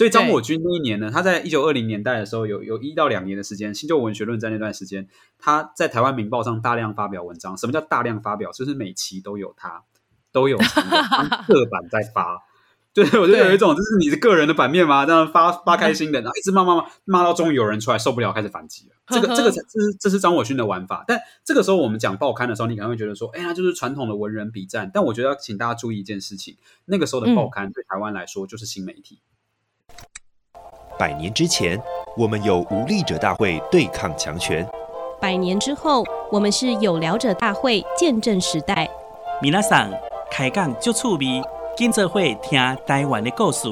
[0.00, 5.06] 所以张我军那一年呢，他在一九二零年代的时候有有一到两年的时间，新旧文学论战那段时间，
[5.38, 7.54] 他在台湾《明报》上大量发表文章。
[7.54, 8.50] 什么叫大量发表？
[8.50, 9.82] 就是每期都有他，
[10.32, 12.42] 都有他个版 在发。
[12.94, 15.04] 对，我就有一种，这是你的个人的版面吗？
[15.04, 18.94] 这样发发开心的， 然后一直骂骂骂骂到终于有人出来受不了，开始反击了。
[19.08, 21.04] 这个这个这是这是张我勋的玩法。
[21.06, 24.90] 但这个时候我们讲报刊的时候，你可能会觉得说，哎呀，就是传统的文人笔战。
[24.94, 26.56] 但我觉得要请大家注意一件事情，
[26.86, 29.20] 那个时候的报刊对台湾来说就是新媒体。
[31.00, 31.80] 百年之前，
[32.14, 34.62] 我们有无力者大会对抗强权；
[35.18, 38.86] 百年之后，我们是有聊者大会见证时代。
[39.40, 39.90] 米娜桑
[40.30, 41.42] 开讲就趣味。
[41.74, 43.66] 今则会听台湾的故事。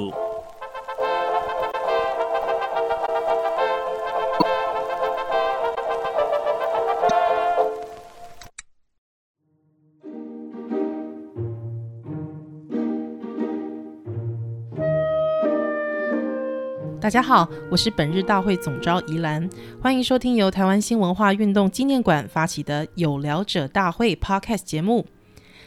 [17.08, 19.48] 大家好，我是本日大会总召宜兰，
[19.80, 25.06] 欢迎收听由台湾新文化运动纪念馆发起的有聊者大会 Podcast 节目。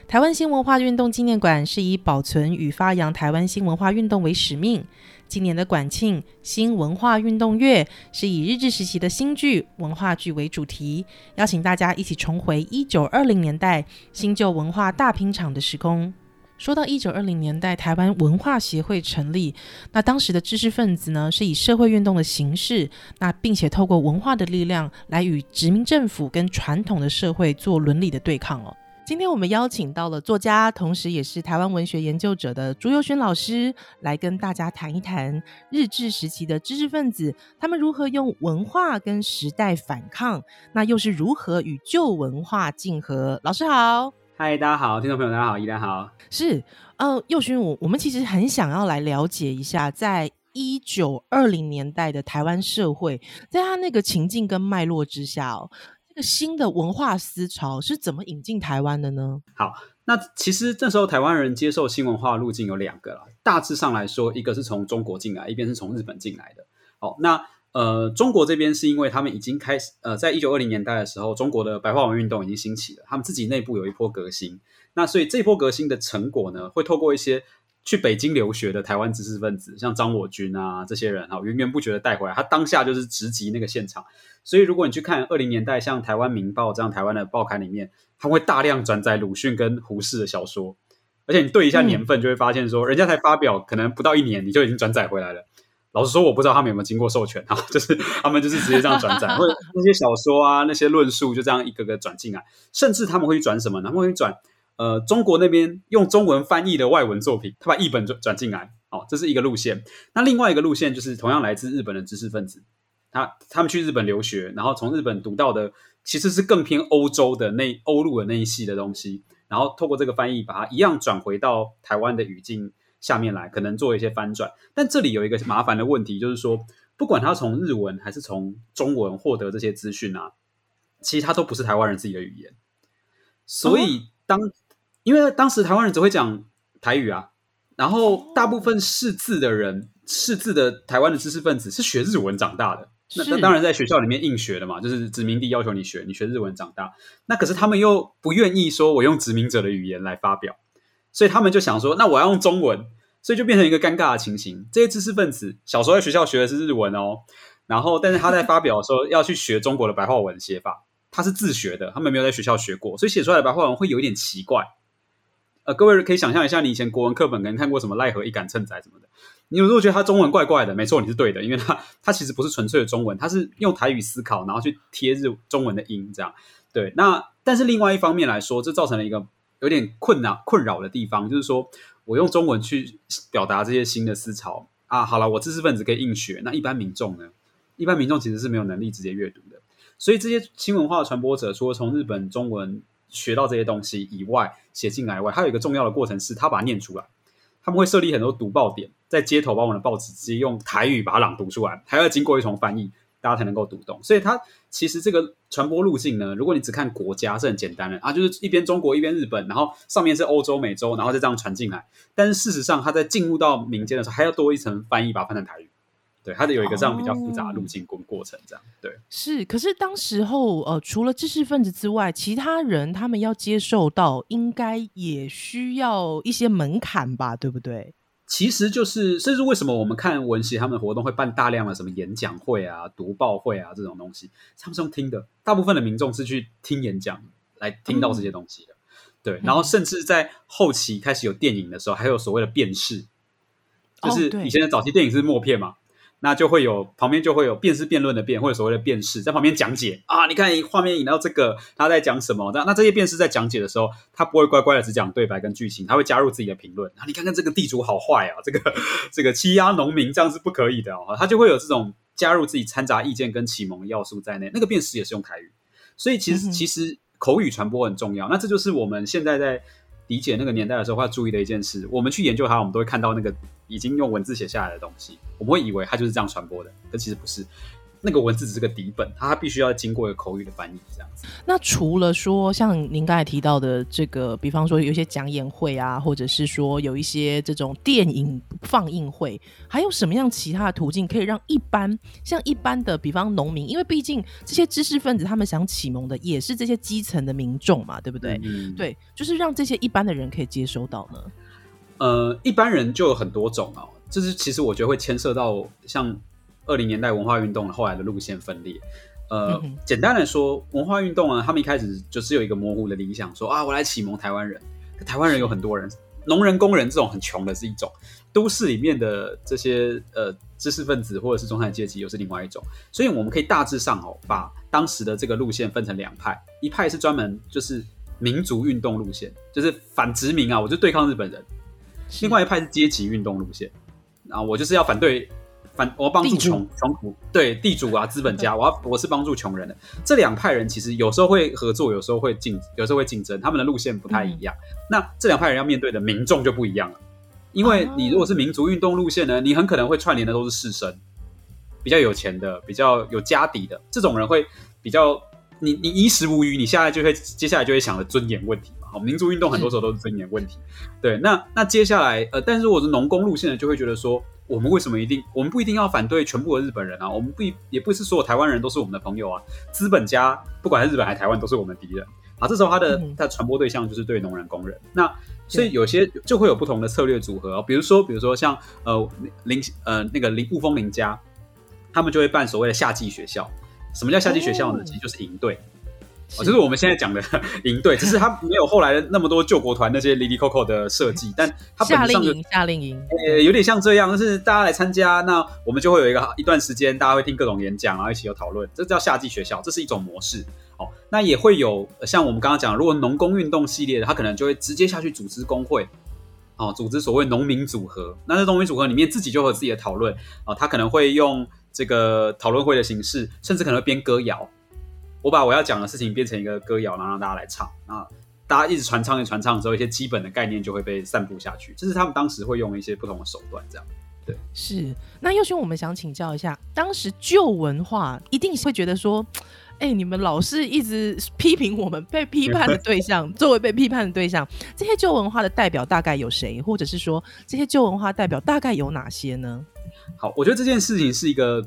[0.07, 4.85] 台湾新文化运动纪念馆是以保存与发扬台湾新文化运动为使命。
[5.27, 11.03] 今年的馆庆新文化运动月是以日治时期的新剧、文化剧为主题，
[11.37, 13.83] 邀请大家一起重回一九二零年代
[14.13, 16.13] 新旧文化大拼场的时空。
[16.61, 19.51] 说到一九二零年代台湾文化协会成立，
[19.91, 28.77] 那当时的知识分子呢是以社会运动的形式，那并且透过文化的力量来与殖民政府跟传统的社会做伦理的对抗哦。
[29.03, 40.39] 今天我们邀请到了作家，同时也是台湾文学研究者的朱佑轩老师，来跟大家谈一谈日治时期的知识分子，他们如何用文化跟时代反抗，
[40.73, 43.41] 那又是如何与旧文化竞合。
[43.43, 46.63] 老师好，嗨，大家好，听众朋友大家好，依然好，是，
[46.97, 55.69] 呃，佑勋，我我们其实很想要来了解一下，在一九二零年代的台湾社会，在他那个情境跟脉络之下哦。
[56.09, 59.43] 这个新的文化思潮是怎么引进台湾的呢？
[59.53, 59.73] 好，
[60.05, 63.27] 那其实这时候台湾人接受新文化路径有两个了。
[63.43, 66.65] 大致上来说，一个是从中国进来，一边是从日本进来的。
[66.97, 74.59] 好，那呃，中国这边是因为他们已经开始呃，在一九二零年代的时候，中国的白话文运动已经兴起了，他们自己内部有一波革新。
[74.93, 77.43] 那所以这波革新的成果呢，会透过一些
[77.85, 84.03] 去北京留学的台湾知识分子，像张我军啊这些人哈，源源不绝的带回来，他当下就是直击那个现场。
[84.43, 87.89] 所以，如果你去看二零年代像台湾《明报》这样台湾的报刊里面，
[88.19, 90.75] 它会大量转载鲁迅跟胡适的小说，
[91.25, 95.47] 而且你对一下年份，就会发现说，人家才发表可能不到一年，你就已经转载回来了。
[95.93, 103.89] 老实说，我不知道他们有没有经过授权啊， 就是他们就是直接这样转载，或者那些小说啊、那些论述就这样一个个转进来，甚至他们会转什么呢？
[103.89, 104.33] 他们会转
[104.77, 109.83] 呃中国那边用中文翻译的外文作品，他把译本转转进来，哦，这是一个路线。
[110.13, 112.63] 那另外一个路线就是同样来自日本的知识分子。
[113.13, 115.73] 他他们去日本留学，然后从日本读到的
[116.05, 124.49] 其实是更偏欧洲的那欧陆的那一系的东西，然后透过这个翻译，把它一样转回到台湾的语境下面来，可能做一些翻转。
[124.73, 130.31] 但这里有一个麻烦的问题，就是说，不管他从日文还是从中文获得这些资讯啊，
[131.01, 132.53] 其实他都不是台湾人自己的语言。
[133.45, 134.39] 所以当
[135.03, 136.45] 因为当时台湾人只会讲
[136.79, 137.31] 台语啊，
[137.75, 142.89] 然后大部分识字的人，识字的台湾的知识分子是学日文长大的。
[143.17, 146.93] 那那当然在学校里面硬学的嘛，就是殖民地要求你学，你学日文长大。
[147.25, 150.55] 那可是他们又不愿意说我用殖民者的语言来发表，
[151.11, 152.85] 所以他们就想说，那我要用中文，
[153.21, 154.67] 所以就变成一个尴尬的情形。
[154.71, 157.19] 这些知识分子小时候在学校学的是日文哦，
[157.67, 164.65] 然后但是他在发表的时候要去学中国的白话文写法，他是自学的，他们没有在学校学过，所以写出来的白话文会有一点奇怪。
[165.63, 169.07] 呃，各位可以想象一下，你以前国文课本可能看过什么“奈何一杆秤仔”什么的。
[169.49, 176.33] 你如果觉得他中文怪怪的，没错，你是对的，因为他他其实不是纯粹的中文，他是用台语思考，然后去贴日中文的音，这样
[176.73, 176.91] 对。
[176.95, 179.27] 那但是另外一方面来说，这造成了一个
[179.61, 181.69] 有点困难困扰的地方，就是说
[182.05, 182.99] 我用中文去
[183.31, 187.29] 表达这些新的思潮啊，好了，我知识分子可以硬学，那一般民众呢？
[187.77, 189.59] 一般民众其实是没有能力直接阅读的，
[189.97, 197.05] 所以这些新文化的传播者，除了从日本中文学到这些东西以外，写进来以外，还有一个重要的过程是，他把它念出来。
[197.63, 202.91] 他们会设立很多读报点，在街头把我们的报纸直接用台语把它朗读出来，还要经过一重翻译，
[203.21, 203.99] 大家才能够读懂。
[204.03, 211.85] 所以它其实这个传播路径呢，如果你只看国家是很简单的啊，就是一边中国一边日本，然后上面是欧洲、美洲，然后再这样传进来。
[212.13, 215.69] 但是事实上，它在进入到民间的时候，还要多一层翻译，把它翻成台语。
[216.23, 218.91] 对，它得有一个这样比较复杂的路径过过程，这样、对。
[219.09, 227.95] 是，可是当时候呃，除了知识分子之外，其他人他们要接受到，应该也需要一些门槛吧，对不对？
[228.31, 235.27] 其实就是，甚至为什么我们看文协他们的活动会办大量的什么演讲会啊、读报会啊这种东西，他们是用听的。
[235.43, 237.21] 大部分的民众是去听演讲
[237.57, 239.41] 来听到这些东西的，嗯、对。
[239.43, 243.05] 然后甚至在后期开始有电影的时候，还有所谓的辨识，
[244.01, 245.75] 就是以前的早期电影是默片嘛。
[246.23, 250.27] 那就会有旁边就会有辨识辩论的辩，或者所谓的辩士在旁边讲解啊。
[250.27, 252.51] 你看画面引到这个，他在讲什么？
[252.53, 256.91] 那那这些辩士在讲解的时候，他不会乖乖的只讲对白跟剧情，他会加入自己的评论。
[256.95, 258.73] 啊，你看看这个地主好坏啊，这个
[259.11, 261.15] 这个欺压农民这样是不可以的哦。
[261.17, 264.51] 他就会有这种加入自己掺杂意见跟启蒙的要素在内。
[264.53, 265.51] 那个辩士也是用台语，
[265.97, 268.29] 所以其实、嗯、其实口语传播很重要。
[268.29, 269.63] 那这就是我们现在在。
[270.11, 273.33] 理解那个年代的时候，要注意的一件事，我们去研究它，我们都会看到那个
[273.67, 277.45] 已经用文字写下来的东西，我们会以为它就是这样传播的，但其实不是。
[278.03, 281.27] 那个文字只是个底本，它必须要经过一个口语的翻译，这样子。
[281.45, 298.41] 那除了说像您刚才提到的这个，比方说有一些讲演会啊，或者是说有一些这种电影放映会，还有什么样其他的途径可以让一般像一般的，比方农民，因为毕竟这些知识分子他们想启蒙的也是这些基层的民众嘛，对不对？
[298.43, 301.19] 嗯，对，就是让这些一般的人可以接收到呢。
[301.99, 306.19] 呃，一般人就有很多种哦，就是其实我觉得会牵涉到像。
[306.65, 308.79] 二零年代文化运动后来的路线分裂，
[309.29, 314.61] 呃，嗯、简单来说，文化运动呢，他们一开始就只有一个模糊的理想，说啊，我来启蒙台湾人。
[314.97, 315.89] 可台湾人有很多人，
[316.25, 317.91] 农人、工人这种很穷的是一种，
[318.31, 322.61] 都市里面的这些呃知识分子或者是中产阶级又是另外一种。
[322.91, 327.83] 所以我们可以大致上哦，把当时的这个路线分成两派，一派是专门就是
[328.19, 331.41] 民族运动路线，就是反殖民啊，我就对抗日本人；
[332.21, 333.71] 另外一派是阶级运动路线，
[334.29, 335.27] 啊，我就是要反对。
[335.73, 339.75] 反我要帮助穷穷苦，对地主啊资本家，我要我是帮助穷人的。
[340.03, 344.53] 这两派人其实有时候会合作，有时候会竞，有时候会竞争，他们的路线不太一样。
[344.53, 346.99] 嗯、那这两派人要面对的民众就不一样了，
[347.53, 350.93] 因为你如果是民族运动路线呢，你很可能会串联的都是士绅，
[351.81, 354.45] 比较有钱的，比较有家底的这种人会
[354.81, 355.21] 比较，
[355.59, 358.89] 你你衣食无虞，你现在就会接下来就会想着尊严问题嘛。
[358.91, 360.57] 好，民族运动很多时候都是尊严问题。
[361.01, 364.21] 对，那那接下来呃，但是如果是农工路线的，就会觉得说。
[364.51, 365.23] 我们为什么一定？
[365.33, 367.09] 我们不一定要反对全部的日本人啊！
[367.09, 369.41] 我们不也不是所有台湾人都是我们的朋友啊！
[369.71, 372.05] 资本家不管是日本还是台湾，都是我们的敌人
[372.37, 372.49] 啊！
[372.49, 374.77] 这时候他的他的传播对象就是对农人工人。
[374.91, 375.09] 那
[375.47, 379.09] 所以有些就会有不同的策略组合哦，比如说比如说像呃
[379.45, 381.17] 林呃那个林雾峰林家，
[381.93, 383.49] 他们就会办所谓的夏季学校。
[383.95, 384.83] 什么叫夏季学校呢？
[384.83, 385.57] 其实就是营队。
[386.37, 387.21] 哦，就是我们现在讲的
[387.65, 400.45] 营队，只是他没有后来的那么多救国团那些哩哩扣扣的设计，但他本质上就夏令营，呃，有点像这样，就是大家来参加，那我们就会有一个一段时间，大家会听各种演讲，然后一起有讨论，这叫夏季学校，这是一种模式。
[400.77, 405.87] 哦，那也会有像我们刚刚讲，如果农工运动系列的，他可能就会直接下去组织工会，
[406.55, 414.49] 哦，组织所谓农民组合，那这农民组合里面自己就会有自己的讨论，哦，他可能会用这个讨论会的形式，甚至可能会编歌谣。
[415.21, 418.07] 我把我要讲的事情变成一个歌谣，然后让大家来唱，啊，
[418.47, 421.73] 大家一直传唱，一传唱之后，一些基本的概念就会被散布下去。
[421.77, 423.85] 这是他们当时会用一些不同的手段，这样。
[424.25, 424.93] 对，是。
[425.19, 429.25] 那又兄，我们想请教一下，当时旧文化一定会觉得说，
[429.73, 439.65] 哎、欸，你们老是一直批评我们，被批判的对象， 作为被批判的对象，这些旧文化的代表大概有谁，或者是说，这些旧文化代表大概有哪些呢？
[440.17, 441.63] 好，我觉得这件事情是一个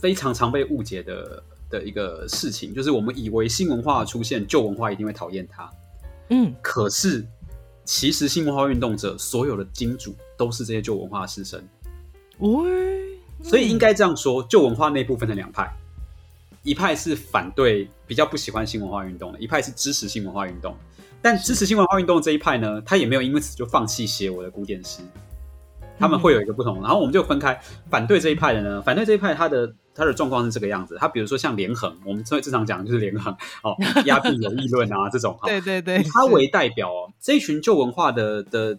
[0.00, 1.42] 非常常被误解的。
[1.78, 5.70] 的一个事情，就是我们以为新文化的出现，旧文化一定会讨厌它。
[6.30, 7.24] 嗯，可是
[7.84, 11.60] 其实新文化运动者所有的金主都是这些旧文化的士绅。
[12.38, 15.70] 喂，所以应该这样说，旧文化内部分成两派，
[16.62, 20.74] 一派是反对、比较不喜欢新文化运动的，一派是支持新文化运动。
[21.22, 25.02] 但支持新文化运动这一派呢，他也没有因为此就放弃写我的古典诗。
[25.98, 27.58] 他们会有一个不同，然后我们就分开。
[27.88, 30.96] 反对这一派的呢，反对这一派，他的他的状况是这个样子。
[31.00, 33.74] 他比如说像连横，我们最经常讲的就是连横哦，
[34.04, 35.38] 鸦片有议论啊这种。
[35.44, 38.78] 对对对，以他为代表哦，这一群旧文化的的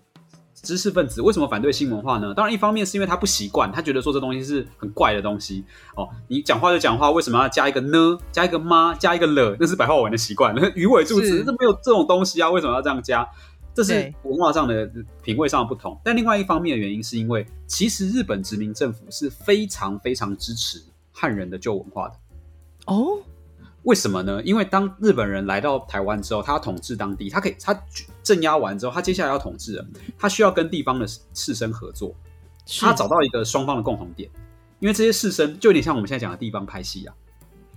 [0.53, 2.33] 知识分子为什么反对新文化呢？
[2.33, 5.63] 当然，一方面是因为他不习惯，他觉得说这东西是很怪的东西
[5.95, 6.07] 哦。
[6.27, 8.17] 你讲话就讲话，为什么要加一个呢？
[8.31, 8.95] 加一个吗？
[8.95, 9.55] 加一个了？
[9.59, 10.55] 那是白话文的习惯。
[10.75, 12.49] 鱼尾助词，这没有这种东西啊？
[12.49, 13.27] 为什么要这样加？
[13.73, 14.89] 这是文化上的
[15.21, 20.81] 品味上的不同，但另外一方面的原因是因为，其实日本殖民政府是非常非常支持
[21.19, 22.15] 汉人的旧文化的。
[22.85, 23.17] 哦，
[23.83, 24.41] 为什么呢？
[24.43, 27.77] 因为当日本人来到台湾之后，他要统治当地，他可以他
[28.21, 29.85] 镇压完之后，他接下来要统治了，
[30.17, 32.13] 他需要跟地方的士绅合作，
[32.79, 34.29] 他找到一个双方的共同点，
[34.79, 37.15] 因为这些士绅就有点像我们现在讲的地方派系啊。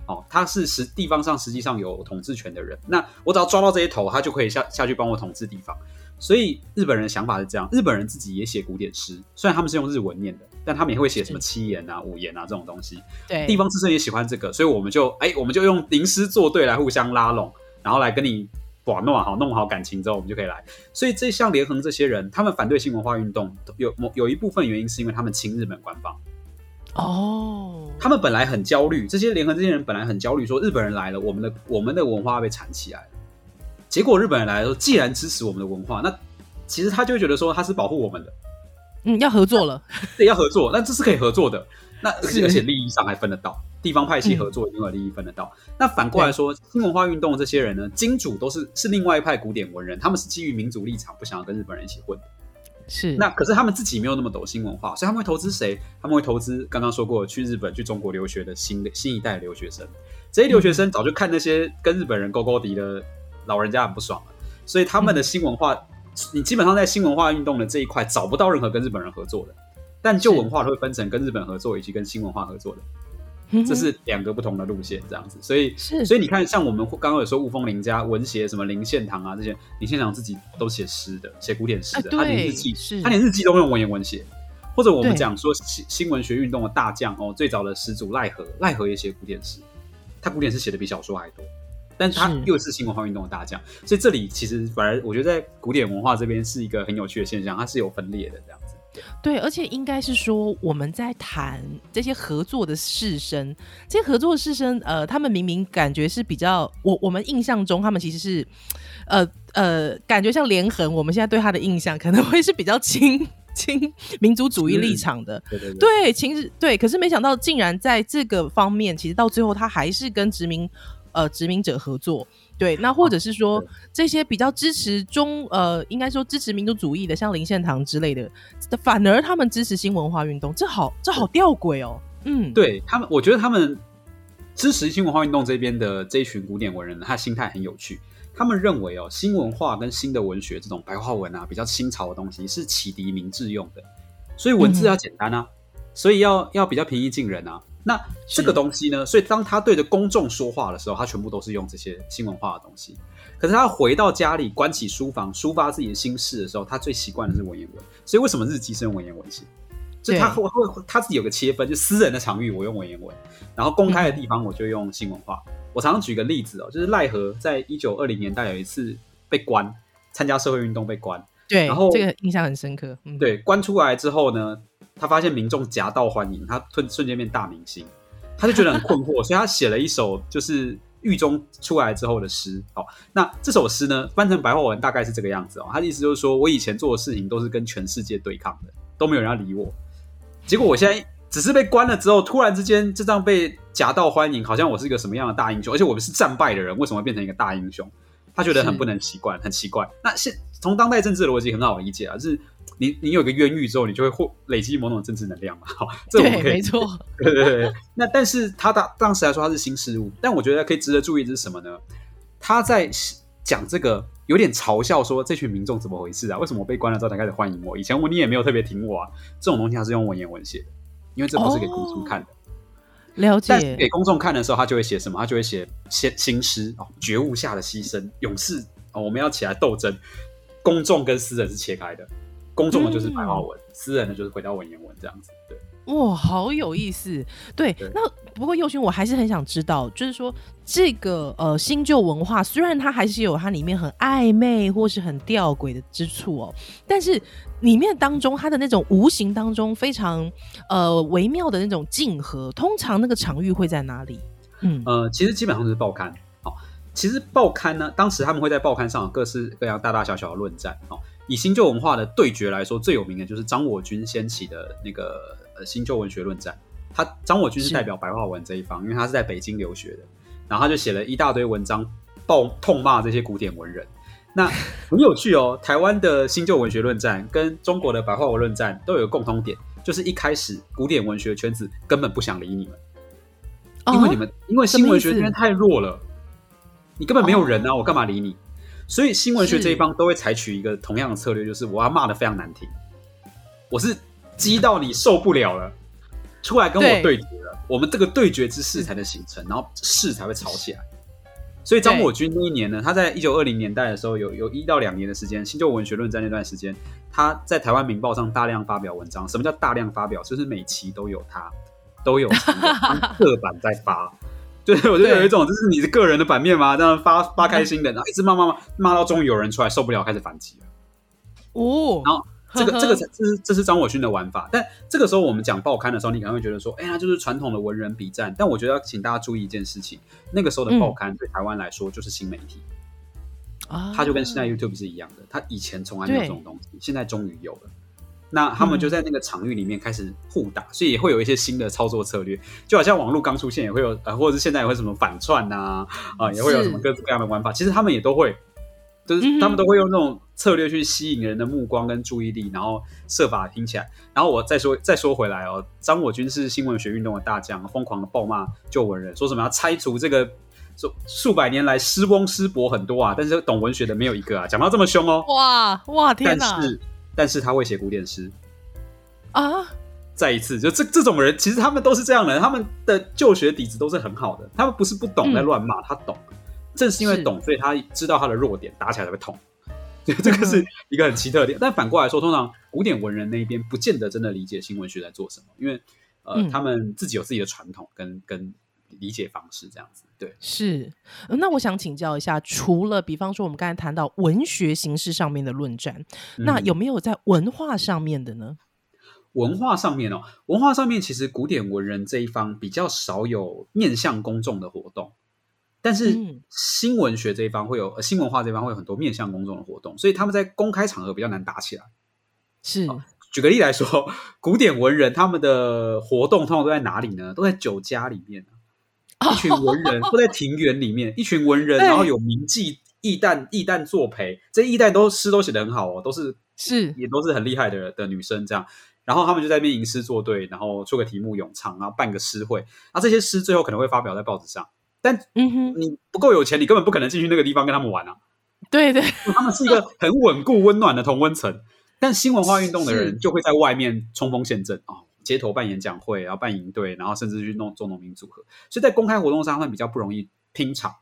[0.07, 5.75] 哦，他是实地方上实际上有统治权的人，那我只要抓到这些头，他就可以下下去帮我统治地方。
[6.21, 13.01] 所以日本人的想法是这样：日本人自己也写古典诗，虽然他们是用日文念的，但他们也会写什么七言啊、五言啊这种东西。
[13.27, 17.51] 对，地方自身也喜欢这个，所以我们就哎，我们就用吟诗作对来互相拉拢，
[17.81, 18.47] 然后来跟你
[18.83, 20.63] 把弄好，弄好感情之后，我们就可以来。
[20.93, 26.15] 所以这像联横这些人，他们反对新文化运动，有某有一部分原因是因为他们亲日本官方。
[26.93, 33.07] 哦，他们本来很焦虑，这些联合这些人本来很焦虑，说日本人来了，我们的我们的文化被缠起来了。
[33.91, 36.17] 结果日本人来说，既然支持我们的文化，那
[36.65, 38.33] 其实他就会觉得说他是保护我们的，
[39.03, 39.83] 嗯，要合作了，
[40.17, 41.67] 对，要合作，那这是可以合作的，
[42.01, 45.51] 那而且而且利益上还分得到，地方派系合作一定有利益分得到。
[45.67, 52.17] 嗯、那反过来说，新文化运动这些人呢，金主都是是另外一派古典文人，他们是基于民族立场，不想要跟日本人一起混。
[52.87, 55.77] 是，那可是他们自己没有那么懂新文化，所以他们会投资谁？
[56.01, 59.85] 他们会投资刚刚说过去日本、去中国留学的新的新一代留学生。
[60.31, 63.03] 这些留学生早就看那些跟日本人勾勾敌的
[63.51, 64.31] 老人家很不爽了。
[64.65, 65.81] 所以他们的新文化，嗯、
[66.33, 69.53] 你基本上在新文化运动的这一块找不到任何跟日本人合作的，
[70.01, 75.37] 但旧文化会分成跟日本合作以及跟新文化合作的，这是两个不同的路线，这样子。
[75.41, 84.25] 所以，所以你看，像我们刚刚有说雾峰林家文协什么林献堂啊这些，林献堂自己都写诗的，写古典诗的，他连日记，他连日记都用文言文写。
[84.73, 89.59] 或者我们讲说新新文学运动的大将哦，最早的始祖赖和，赖和也写古典诗，
[90.21, 91.43] 他古典诗写的比小说还多。
[92.01, 98.75] 但他又是新文化运动的大将，所以这里其实反而我觉得在古典文化这边是一个很有趣的现象，它是有分裂的这样子。
[99.21, 103.55] 对，而且应该是说我们在谈这些合作的士绅，
[103.87, 108.47] 这些合作的士绅，呃，他们明明感觉是比较我我们印象中他们其实是，
[109.05, 113.79] 呃呃，感觉像连横，我们现在对他的印象可能会是比较亲 亲
[114.19, 120.67] 民族主义立场的，对对对，对，其实对，可是没想到竟然在这个方面，其实到最后他还是跟殖民。
[121.13, 122.27] 呃，殖民者合作，
[122.57, 128.29] 对，那或者是说、啊、这些比较支持中，呃，应该说支持民族主义的，像林献堂之类的，
[128.81, 131.99] 反而他们支持新文化运动，这好，这好吊诡哦。
[132.23, 133.77] 嗯，对他们，我觉得他们
[134.53, 137.99] 支持新文化运动这边的这一群古典文人，他心态很有趣。
[138.33, 143.83] 他们认为哦，新文化跟新的文学这种白话文啊，比较新潮的东西是启迪民智用的，
[144.37, 147.61] 所以文字要简单啊，嗯、所以要要比较平易近人啊。
[147.83, 149.05] 那这个东西呢？
[149.05, 152.97] 所以当他对着公众说话的时候，他全部都是用这些新文化的东西。
[153.37, 157.83] 可是他回到家里，关起书房，抒发自己的心事的时候，他最习惯的是文言文。
[158.05, 159.43] 所以为什么日记是用文言文写？
[160.03, 163.15] 就他会会他自己有个切分，就私人的场域我用文言文，
[163.55, 165.41] 然后公开的地方我就用新文化。
[165.47, 168.97] 嗯、我常常举个例子哦，就是赖何在一九二零年代有一次
[169.29, 169.71] 被关，
[170.11, 171.23] 参加社会运动被关。
[171.51, 172.97] 对，然后这个印象很深刻。
[173.03, 174.57] 嗯、对，关出来之后呢？
[174.99, 177.83] 他发现民众夹道欢迎，他瞬瞬间变大明星，
[178.37, 182.63] 他就觉得很困惑，所以他写了一首就是狱中出来之后的诗。
[182.73, 185.67] 好，那这首诗呢，翻成白话文大概是这个样子哦。
[185.73, 189.73] 他的意思就是说，我以前做的事情都是跟全世界对抗的，都没有人要理我。
[190.45, 197.89] 结果我现在只是被关了之后，突然之间就这样被夹道欢迎，好像我是一个什么样的大英雄，而且我们是战败的人，为什么会变成一个大英雄？
[198.35, 199.89] 他觉得很不能习惯，很奇怪。
[200.03, 202.39] 那现从当代政治逻辑很好理解啊，就是。
[202.77, 205.67] 你你有个冤狱之后，你就会获累积某种政治能量嘛？
[205.77, 206.81] 好，这我们可以，没错，
[207.15, 207.73] 对对对。
[207.93, 211.77] 那但是他当当时来说他是新事物，但我觉得可以值得注意的是什么呢？
[212.39, 212.89] 他在
[213.43, 216.39] 讲这个有点嘲笑说，这群民众怎么回事啊？
[216.39, 217.77] 为什么我被关了之后才开始欢迎我？
[217.77, 219.07] 以前我你也没有特别挺我啊？
[219.39, 220.65] 这种东西他是用文言文写的，
[221.13, 222.25] 因为这不是给公众看的。
[222.25, 222.33] 哦、
[223.15, 223.47] 了解。
[223.49, 225.19] 但给公众看的时候，他就会写什么？
[225.19, 228.63] 他就会写新新诗哦，觉悟下的牺牲，勇士
[228.93, 229.95] 哦，我们要起来斗争。
[230.63, 232.07] 公众跟私人是切开的。
[232.53, 235.31] 公众的就是白话文，嗯、私人的就是回到文言文这样子。
[235.49, 237.25] 对，哇，好有意思。
[237.55, 238.01] 对，对那
[238.33, 240.33] 不过佑勋，我还是很想知道，就是说
[240.63, 246.55] 这个呃新旧文化，虽然它还是有它里面很暧昧或是很吊诡的之处哦，
[246.87, 247.19] 但是
[247.61, 250.31] 里面当中它的那种无形当中非常
[250.69, 254.19] 呃微妙的那种竞合，通常那个场域会在哪里？
[254.61, 256.13] 嗯呃，其实基本上就是报刊。
[256.43, 256.55] 好，
[256.93, 260.77] 其实报刊呢，当时他们会在报刊上有各式各样大大小小的论战。
[260.87, 261.01] 好。
[261.27, 266.57] 以新旧文化的对决来说，最有名的就是张我军掀起的那个呃新旧文学论战。
[266.93, 269.99] 他张我军是代表白话文这一方，因为他是在北京留学的，
[270.49, 271.85] 然后他就写了一大堆文章，
[272.25, 273.85] 暴痛骂这些古典文人。
[274.33, 274.47] 那
[274.89, 282.75] 很有趣哦，台湾的新旧文学论战跟中国的白话文论战都有个共通点，就是一开始古典文学圈子根本不想理你们，
[283.93, 285.97] 因为你们、哦、因为新文学圈太弱了，
[286.97, 288.35] 你根本没有人啊，哦、我干嘛理你？
[288.85, 292.67] 所以新文学这一方都会采取一个同样的策略，就是我要骂的非常难听，
[293.69, 293.95] 我是
[294.41, 295.71] 激到你受不了了，
[296.41, 300.79] 出来跟我对决了，我们这个对决之势才能形成，然后势才会吵起来。
[301.63, 306.75] 所以张我军那一年呢，他在一九二零年代的时候有有一到两年的时间，新旧文学论战那段时间，
[307.11, 309.29] 他在台湾《民报》上大量发表文章。
[309.29, 310.23] 什么叫大量发表？
[310.23, 311.51] 就是每期都有他，
[312.03, 314.11] 都有他刻板在发。
[314.65, 316.75] 对，我就有一种，这是你的个人的版面吗？
[316.75, 320.65] 这样发发开心的，然后一直骂骂骂骂到终于有人出来受不了，开始反击了。
[321.53, 324.49] 哦，然后 这个这个这是这是张我勋的玩法。
[324.51, 328.35] 但这个时候我们讲报刊的时候，你可能会觉得说，哎呀，就是传统的文人笔战。
[328.37, 329.99] 但我觉得要请大家注意一件事情，
[330.31, 332.61] 那个时候的报刊对台湾来说就是新媒体
[333.67, 337.61] 啊，它就跟现在 YouTube 是一样的，它以前从来没有这种东西，现在终于有了。
[338.33, 347.51] 那他们就在那个场域里面开始互打，嗯、所以也会有一些新的操作策略，就好像网络刚出现也会有，呃，或者是现在也会什么反串呐，啊，啊，也会有什么各式各样的玩法。
[347.51, 348.33] 其实他们也都会，
[349.15, 353.89] 就是他们都会用这种策略去吸引人的目光跟注意力，然后设法听起来。
[354.13, 360.29] 然后我再说再说回来哦，张我军是新闻学运动的大将，疯狂的暴骂旧文人，说什么要拆除这个
[360.75, 366.51] 数数百年来诗翁诗伯很多啊，但是懂文学的没有一个啊，讲到这么凶哦，哇哇天哪！
[366.51, 366.79] 但是
[367.15, 368.31] 但是他会写古典诗
[369.31, 369.65] 啊！
[370.13, 376.15] 再一次，就这这种人，其实他们都是这样的人，他们的就学底子都是很好的，他们不是不懂在乱骂，嗯、他懂，
[376.75, 379.37] 正是因为懂，所以他知道他的弱点，打起来才会痛。
[380.03, 381.57] 所 以这个是一个很奇特的点。
[381.59, 385.81] 但反过来说，通常古典文人那一边不见得真的理解新文学在做什么，因为
[386.23, 388.53] 呃，嗯、他们自己有自己的传统跟跟
[388.99, 390.03] 理解方式，这样子。
[390.17, 390.91] 对，是。
[391.29, 396.05] 那我想请教一下，除了比方说我们刚才谈到文学形式上面的论战，
[396.37, 398.57] 嗯、那有没有在文化上面的呢？
[399.33, 405.13] 文化上面哦，文化上面其实古典文人这一方比较少有面向公众的活动，
[405.81, 406.15] 但是
[406.49, 411.83] 新文学这一方会有，呃新文化这一方会有很多面向公众的活动，所以他们在公开场合比较难打起来。
[412.63, 412.87] 是，
[413.31, 417.33] 举个例来说， 古典文人他们的活动通常都在哪里呢？
[417.33, 418.45] 都在酒家里面。
[419.31, 426.91] 一群文人 都在庭园里面，一群文人，然后有名妓、艺旦、艺旦作陪，这艺旦都诗都写得很好哦，都是是。
[426.97, 428.65] 也都是很厉害的的女生这样，
[429.05, 434.67] 然后他们就在那边吟诗作对，然后出个题目咏唱，然后办个诗会，啊，这些诗最后可能会发表在报纸上，
[435.01, 438.17] 但嗯哼，你不够有钱，你根本不可能进去那个地方跟他们玩啊，
[438.69, 441.61] 对对，他们是一个很稳固、温暖的同温层，
[441.99, 445.03] 但新文化运动的人就会在外面冲锋陷阵啊。
[445.23, 450.95] 街头办演讲会，然后办营队，然后甚至去弄做农民组合，所以在公开活动上会比较不容易拼场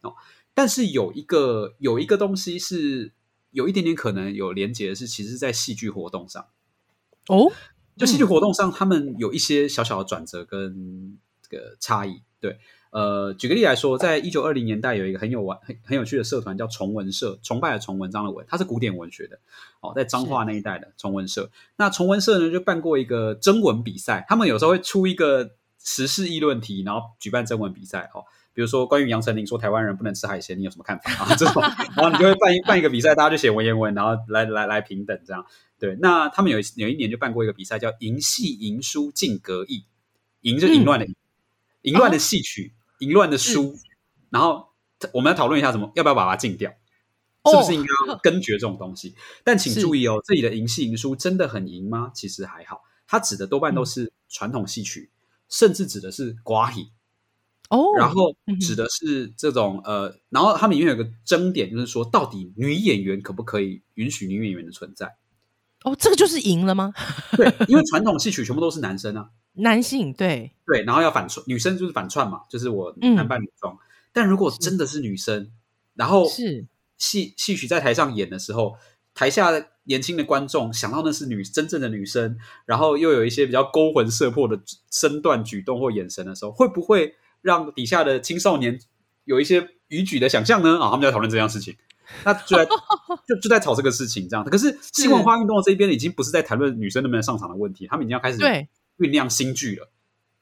[0.00, 0.16] 哦。
[0.52, 3.12] 但是有一个有一个东西是
[3.52, 6.44] 有一点点可能有连结的是，其实，在戏剧活动上。
[7.28, 7.52] 哦，
[7.96, 11.16] 就戏剧活动上，他们有一些小小的转折跟
[11.48, 12.58] 这个差异，对。
[12.92, 19.38] 呃，举个例来说，在一九二零年代，有一个很有玩、很很有趣的社团叫崇文社，崇拜的崇，文章的文，它是古典文学的。
[19.80, 25.52] 哦，在彰化那一带的崇文社，那崇文社呢就办过一个征文比赛，他们有时候会出一个
[25.82, 28.10] 时事议论题，然后举办征文比赛。
[28.12, 31.32] 哦，比如说关于杨丞琳说台湾人不能吃海鲜，你有什么看法啊？
[31.40, 31.62] 这种，
[31.96, 35.46] 然后你就会办一办一个比赛，大家就写文言文，然后来来来平等这样。
[35.78, 39.86] 对，那他们有有一年就办过一个比赛，叫淫戏淫书尽格义，
[40.42, 41.14] 淫就淫乱的淫，
[41.80, 42.74] 淫乱的戏曲。
[43.02, 43.76] 淫乱的书，
[44.30, 44.68] 然后
[45.12, 46.70] 我们要讨论一下，什么要不要把它禁掉？
[47.50, 49.16] 是不是应该要根绝这种东西？
[49.42, 52.12] 但请注意哦，这里的淫戏淫书真的很淫吗？
[52.14, 55.10] 其实还好，它指的多半都是传统戏曲，
[55.48, 56.92] 甚至指的是瓜戏
[57.68, 57.82] 哦。
[57.98, 65.16] 然后指的是这种呃，然后它里面有个争点，就是说到底女演员可不可以允许女演员的存在？
[65.82, 66.94] 哦，这个就是淫了吗？
[67.36, 69.30] 对，因为传统戏曲全部都是男生啊。
[69.54, 73.74] 男性对对，然后要反串，女生就是反串嘛，就是我男扮女装。
[73.74, 73.78] 嗯、
[74.12, 75.50] 但如果真的是女生，
[75.94, 78.76] 然后是戏戏曲在台上演的时候，
[79.14, 79.50] 台下
[79.84, 84.58] 年轻的观众想到那是女真正的女生，然后又有一些比较勾魂摄魄的
[84.90, 88.80] 身段举动或眼神的时候，会不会让底下的青少年
[89.24, 90.78] 有一些逾矩的想象呢？
[90.80, 91.76] 啊，他们在讨论这样事情，
[92.24, 92.64] 那就在
[93.28, 94.44] 就就在吵这个事情这样。
[94.44, 98.66] 可是新文化运动这边已经不是在谈论女生能不能上场的问题，他们已经要开始对。
[99.02, 99.90] 酝酿新剧了，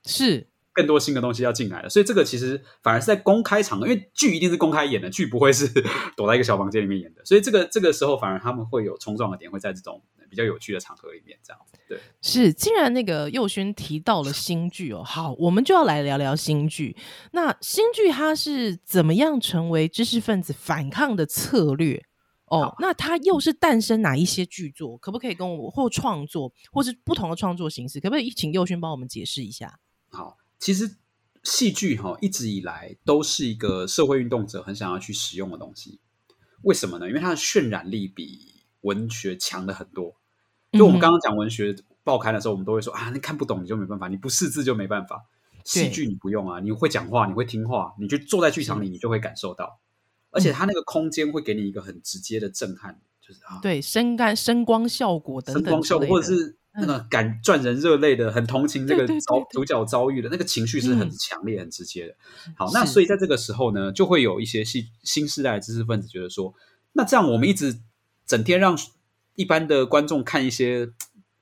[0.05, 5.66] 是更多新的东西要进来了，所以这个其实反而是在公开场合，因为剧一定是公开演的，剧不会是
[6.16, 11.77] 躲在一个小房间里面演的，所以这个这个时候反而他们会有冲撞的点，会在这种比较有趣的场合里面这样子。
[11.88, 12.53] 对，是。
[12.53, 16.96] 既然那个佑勋提到了新剧哦，好，我们就要来聊聊新剧。
[17.33, 22.05] 那新剧它是怎么样成为知识分子反抗的策略？
[22.50, 24.98] 哦，那它又是诞生哪一些剧作？
[24.98, 28.00] 可不可以跟我或创作，或是不同的创作形式？
[28.00, 29.78] 可不可以请佑勋帮我们解释一下？
[30.08, 30.96] 好，其实
[31.44, 36.00] 戏剧哈一直以来都是一个社会运动者很想要去使用的东西。
[36.62, 37.06] 为什么呢？
[37.08, 40.16] 因为它的渲染力比文学强的很多。
[40.72, 45.24] 就我们刚刚讲文学报刊的时候，我们都会说啊，你看不懂你就没办法，你不识字就没办法。
[45.64, 49.78] 戏剧你不用啊，你会讲话，你会听话，你就坐在剧场里，你就会感受到。
[50.30, 62.14] 而且它那个空间会给你一个很直接的震撼，就是啊，对，声感、声光效果等等，声光效果，或者是那个感赚人热泪的，很同情这个遭主角遭遇的那个情绪是很强烈、很直接的。
[62.56, 66.54] 好，那所以在这个时候呢，就会有一些新新时代的知识分子觉得说，
[66.92, 67.80] 那这样我们一直
[68.24, 68.78] 整天让
[69.34, 70.90] 一般的观众看一些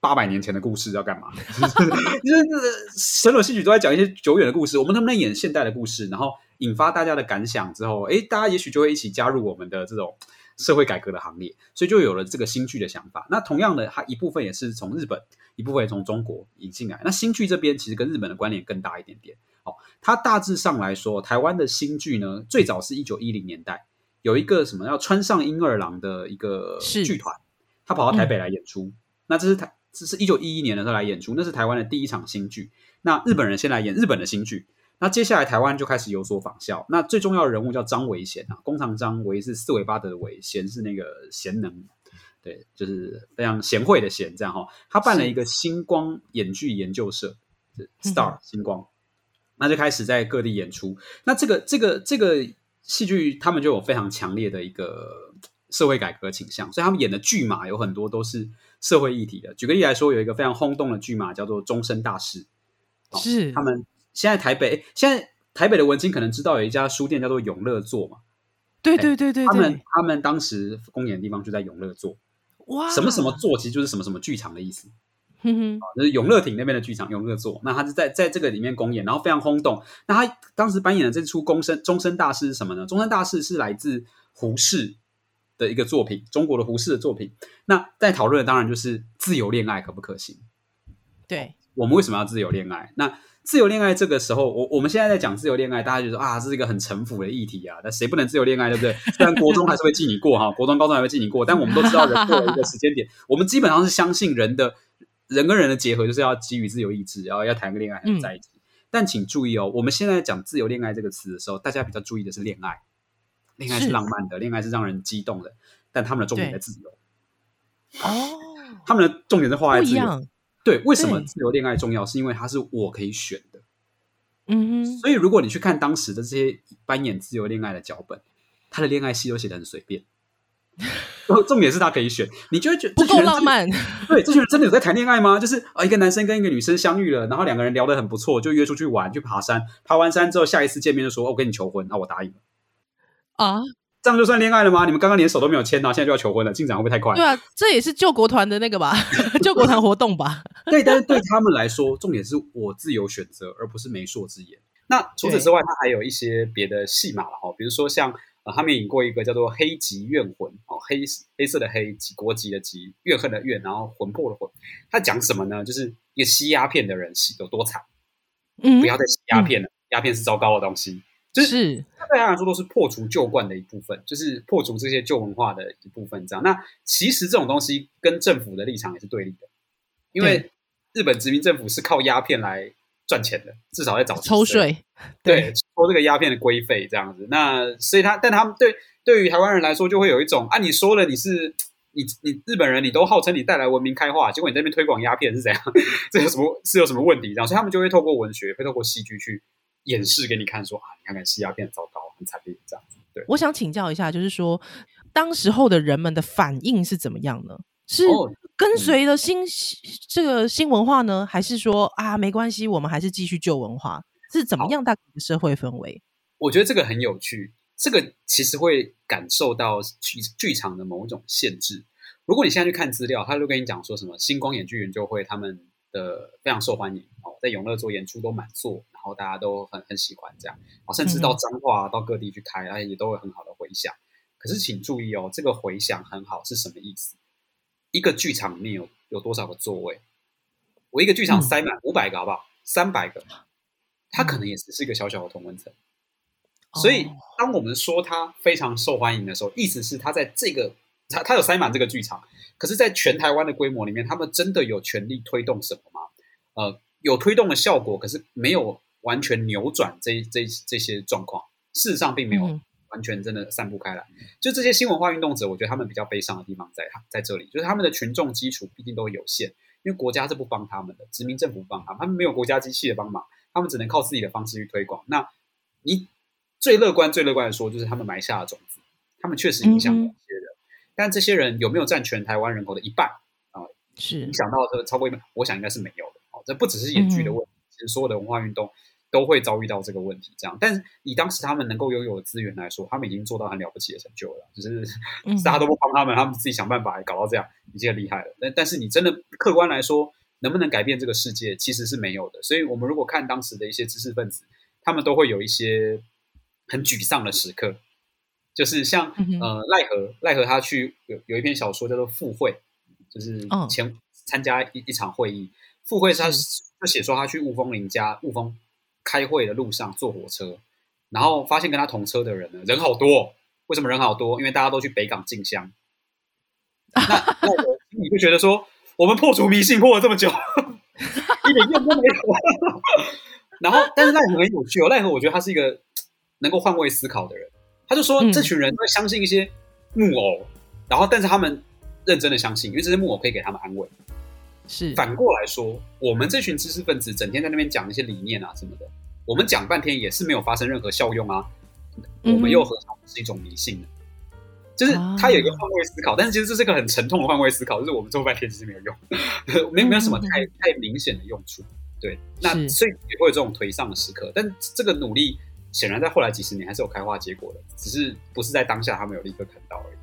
[0.01, 1.29] 八百年前的故事要干嘛？
[1.37, 6.09] 就是所有戏曲都在讲一些久远的故事，我们能不能演现代的故事？
[6.09, 6.31] 然后。
[6.59, 10.16] 引发大家的感想之后，诶，大家也许就会一起加入我们的这种
[10.57, 13.27] 社会改革的行列，所以就有了这个新剧的想法。
[13.31, 15.21] 那同样的，它一部分也是从日本，
[15.57, 17.01] 一部分也从中国引进来。
[17.05, 19.37] 那新剧这边其实跟日本的关联更大一点点。
[19.62, 23.87] 哦，它大致上来说，台湾的新剧呢，最早是一九一零年代
[24.23, 27.37] 有一个什么要川上英二郎的一个剧团，
[27.87, 28.87] 他跑到台北来演出。
[28.87, 28.92] 嗯、
[29.29, 32.73] 那这是台，这是一九一一年的时候来演出，那是台湾的第一场新剧。
[33.03, 34.66] 那日本人先来演日本的新剧。
[35.01, 36.85] 那接下来台湾就开始有所仿效。
[36.89, 41.85] 那最重要的人物叫张维贤啊，弓长张维是四维八德的维，贤是那个贤能，
[42.43, 44.67] 对，就是非常贤惠的贤，这样哈。
[44.91, 47.37] 他办了一个星光演剧研究社
[48.03, 48.89] ，Star 星光，
[49.57, 50.97] 那就开始在各地演出。
[51.23, 52.45] 那这个这个这个
[52.83, 55.33] 戏剧，他们就有非常强烈的一个
[55.71, 58.49] 社会改革倾向，所以他们演的剧码有很多都是
[58.81, 59.55] 社会议题的。
[59.55, 62.47] 举个例来说，有一个非常轰动的剧码叫做《终身大事》，
[63.23, 63.87] 是他们。
[64.19, 68.17] 现在台北，现在台北的文青可能知道有一家书店叫做永乐座嘛？
[68.83, 72.17] 对对对对，对，他们他们当时公演的地方就在永乐座。
[72.67, 74.89] 哇，什么什么座其实就是什么什么剧场的意思。
[75.41, 77.61] 哼哼，就是永乐亭那边的剧场永乐座。
[77.63, 79.81] 那他是在在这个里面公演，然后非常轰动。
[80.09, 82.83] 那他当时扮演的这出《终身终身大事》是什么呢？
[82.89, 84.97] 《终身大事》是来自胡适
[85.57, 87.31] 的一个作品，中国的胡适的作品。
[87.67, 90.39] 那在讨论的当然就是自由恋爱可不可行？
[91.29, 92.93] 对，我们为什么要自由恋爱？
[92.97, 97.79] 那自由恋爱这个时候，我我们现在在讲自由恋爱，大家就说啊，这是一个很城府的议题啊。
[97.83, 98.93] 那谁不能自由恋爱，对不对？
[99.17, 104.75] 虽然国中还是会记你过哈， 国中、高中还会记你过，但我们都知道人过了一个时间点，我们基本上是相信人的
[105.29, 108.51] 人跟人的结合就是要基于自由意志，然后要谈个恋爱才能在一起。
[108.53, 112.83] 嗯、但请注意哦，我们现在讲自由恋爱这个词的时候，大家比较注意的是恋爱，
[113.57, 115.55] 恋爱是浪漫的，恋爱是让人激动的，
[115.91, 116.91] 但他们的重点在自由。
[118.03, 118.29] 哦，
[118.85, 120.05] 他们的重点是画在自由。
[120.69, 122.05] 对，为什么自由恋爱重要？
[122.05, 123.61] 是因为它是我可以选的。
[124.47, 124.99] 嗯哼。
[124.99, 128.21] 所以如果你去看当时的这些扮演自由恋爱的脚本，
[128.71, 130.03] 他的恋爱戏都写的很随便。
[131.49, 133.69] 重点是他可以选，你就会觉得不够浪漫。
[134.07, 135.39] 对，这群人真的有在谈恋爱吗？
[135.39, 139.63] 就是啊，一个男生跟一个女生相遇了，然后两个人聊得很不错，就约出去玩，去爬山。
[139.85, 142.37] 爬完山之后，下一次见面就说：“我跟你求婚。”那我答应了。
[143.33, 143.63] 啊。
[144.09, 144.87] 这样就算恋爱了吗？
[144.87, 147.14] 你们刚刚连手都没有牵到，现在就要求婚了，进展会不会太快？
[147.14, 148.94] 对啊，这也是救国团的那个吧，
[149.44, 150.42] 救国团活动吧。
[150.64, 154.59] 对，但是对他们来说，重点是我自由选择，而不是媒妁之言。
[154.87, 158.11] 那除此之外，他还有一些别的戏码了哈，比如说像
[158.44, 161.03] 呃，他们演过一个叫做《黑疾怨魂》哦，黑
[161.37, 164.49] 黑色的黑，国籍国籍的籍，怨恨的怨，然后魂魄的魂。
[164.90, 165.62] 他讲什么呢？
[165.62, 167.83] 就是一个吸鸦片的人吸有多惨，
[168.62, 171.03] 嗯，不要再吸鸦片了，嗯，鸦片是糟糕的东西。
[171.42, 176.27] 就是他对他来说都是破除旧惯的一部分，就是破除这些旧文化的一部分。
[176.27, 179.48] 这样，那其实这种东西跟政府的立场也是对立的，
[180.12, 180.51] 因为
[180.92, 182.72] 日本殖民政府是靠鸦片来
[183.07, 184.85] 赚钱的，至少在早抽税，
[185.22, 187.27] 对，抽这个鸦片的规费这样子。
[187.31, 188.74] 那所以他，但他们对
[189.05, 191.55] 对于台湾人来说，就会有一种啊，你说了你是
[191.92, 195.62] 你你日本人，你都号称你带来文明开化，结果你在那边推广鸦片是怎样？
[196.12, 197.35] 这有什么是有什么问题？
[197.35, 199.42] 这样，所以他们就会透过文学，会透过戏剧去。
[199.88, 202.98] 演示给你看，说啊，你看看吸鸦片糟糕，很惨烈这样子。
[203.12, 204.61] 对，我想请教一下，就是说，
[205.12, 207.59] 当时候的人们的反应是怎么样呢？
[207.87, 208.05] 是
[208.55, 209.48] 跟随了新、哦嗯、
[210.09, 214.03] 这个新文化呢，还是说啊，没关系，我们还是继续旧文化？
[214.31, 216.03] 是怎么样大概的社会氛围？
[216.37, 221.87] 我觉得这个很有趣，这个其实会感受到剧剧场的某种限制。
[222.27, 225.59] 如果你现在去看资料，他就跟你讲说什么星光演剧研究会他们
[225.90, 228.85] 的非常受欢迎哦，在永乐做演出都满座。
[228.99, 233.95] 然后大家都很很喜欢这样，好，甚至到彰化到各地去开，哎，也都有很好的回响。
[234.37, 237.17] 可是请注意哦，这个回响很好是什么意思？
[237.93, 240.01] 一个剧场里面有有多少个座位？
[240.91, 242.45] 我一个剧场塞满五百个，好不好？
[242.65, 243.23] 三百个，
[244.11, 245.73] 它可能也只是一个小小的同温层。
[246.75, 247.07] 所以，
[247.39, 250.75] 当我们说它非常受欢迎的时候，意思是它在这个
[251.09, 252.23] 它它有塞满这个剧场，
[252.59, 256.01] 可是，在全台湾的规模里面，他们真的有权力推动什么吗？
[256.55, 258.81] 呃，有推动的效果，可是没有。
[259.03, 261.43] 完全扭转这这这些状况，
[261.75, 264.03] 事实上并没有完全真的散布开来。
[264.11, 269.49] 嗯、就这些新文化运动者，我觉得他们比较悲伤的地方在在这里，就是他们的群众基础毕竟都有限，
[269.83, 275.03] 因为国家是不帮他们的，殖民政府不帮他们，他们没有国家机器的帮忙，他他们只能靠自己的方式去推广。
[275.09, 275.29] 那
[275.83, 276.07] 你
[276.61, 278.79] 最乐观、最乐观的说，就是他们埋下了种子，
[279.19, 280.45] 他们确实影响了一些人。
[280.45, 280.59] 嗯、
[280.95, 283.09] 但这些人有没有占全台湾人口的一半
[283.51, 283.67] 啊？
[283.97, 286.21] 是影响到这个超过一半，我想应该是没有的。
[286.31, 288.69] 哦，这不只是演剧的问题，嗯、其实所有的文化运动
[289.11, 290.35] 都会遭遇到这个问题。
[290.37, 294.51] 这样，但是以当时他们能够拥有的资源来说，他们已经做到很了不起的成就了。
[294.55, 294.85] 就是
[295.45, 298.37] 大家都不帮他们，他们自己想办法搞到这样，已经很厉害了。
[298.41, 302.43] 但但是你真的客观来说，能不能改变这个世界，其实是没有的。
[302.43, 304.45] 所以，我们如果看当时的一些知识分子，
[304.83, 306.01] 他们都会有一些
[306.69, 307.77] 很沮丧的时刻，
[308.55, 312.53] 就是像、呃赖和赖何他去有有一篇小说叫做《赴会》，
[313.12, 315.51] 就是前参加一一场会议，
[315.85, 316.29] 赴会他
[316.79, 318.55] 他写说他去雾峰林家雾峰
[319.03, 320.59] 开会的路上坐火车，
[321.11, 323.35] 然后发现跟他同车的人呢人好多，
[323.69, 324.38] 为什么人好多？
[324.38, 325.73] 因为大家都去北港进香。
[326.95, 327.03] 那
[327.43, 327.49] 那
[328.01, 328.69] 你就觉得说。
[328.99, 332.14] 我们破除迷信破了这么久，一点用都没有。
[333.62, 335.81] 然后，但是奈何很有趣哦，奈何我觉得他是一个
[336.41, 337.49] 能够换位思考的人。
[337.87, 339.49] 他就说，这群人会相信一些
[339.95, 340.47] 木偶，嗯、
[340.88, 341.62] 然后，但是他们
[342.07, 343.88] 认真的相信，因为这些木偶可以给他们安慰。
[344.69, 348.87] 是反过来说，我们这群知识分子整天在那边讲一些理念啊什么的，
[349.25, 351.45] 我们讲半天也是没有发生任何效用啊。
[352.23, 353.89] 我们又何尝不是一种迷信呢？
[354.77, 358.97] 就是他有一个换位思考，但是其实这是一个很沉痛的换位思考，就是我们做半天其实没有用，
[359.75, 361.65] 没没有什么太太明显的用处。
[362.01, 365.37] 对，那所以也会有这种颓丧的时刻，但这个努力
[365.73, 369.97] 显然在后来几十年还是有开花结果的，只是不是在当下他们有立刻看到而已。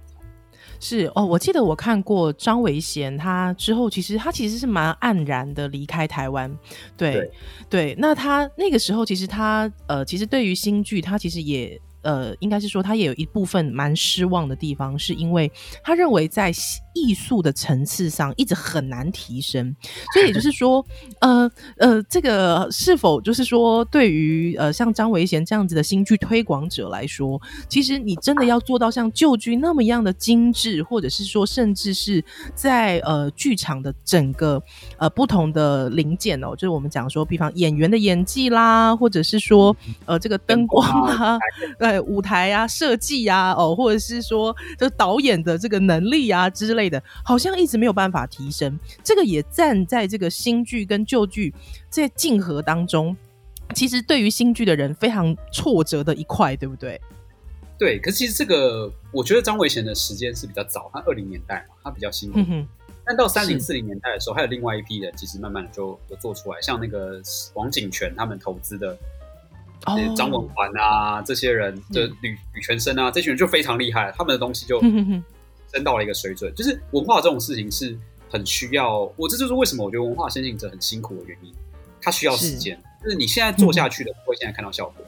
[0.80, 6.50] 是哦，我记得我看过张维贤，他之后其实他其实是蛮黯然的离开台湾。
[6.98, 7.32] 对对，
[7.70, 11.80] 对，那他那个时候其实他呃，其实对于新剧他其实也。
[12.06, 15.52] 呃，应该是说他也有一部分蛮失望的地方，是因为
[15.84, 16.54] 他认为在
[16.94, 19.76] 艺术的层次上一直很难提升，
[20.14, 20.86] 所以也就是说，
[21.20, 34.62] 呃呃，这个是否就是说对于呃像张维贤这样子的新剧推广者来说，其实你真的要做到像旧剧那么样的精致，或者是说甚至是在呃剧场的整个
[34.98, 41.38] 呃不同的零件哦，就是我们讲说，比方演员的演技啦，或者是说呃这个灯光啊，
[41.96, 42.06] 呃。
[42.16, 48.80] 舞台啊，设计啊，哦，或者是说这个导演的这个能力啊之类的，好像一直没有办法提升。
[49.04, 51.54] 这个也站在这个新剧跟旧剧
[51.90, 53.18] 在竞合当中，
[53.74, 57.02] 其实对于新剧的人非常挫折的一块，对不对？
[57.78, 62.32] 对，可是其实这个我觉得张维贤的时间是比较早，他二零年代嘛，他比较新。
[62.36, 62.66] 嗯。
[63.04, 67.22] 但到三零四零年代的时候，还有另外一批人，其实慢慢的就就做出来，像那个
[67.56, 68.96] 王景泉他们投资的。
[70.16, 76.54] 张文环啊，这些人的吕吕全生啊，这群人就非常厉害，他们的东西就升到了一个水准。
[76.56, 77.98] 就是文化这种事情是
[78.30, 81.54] 很需要，我这就是为什么我觉得文化先行者很辛苦的原因。
[82.02, 85.06] 它需要时间，是就是你现在做下去的不会现在看到效果，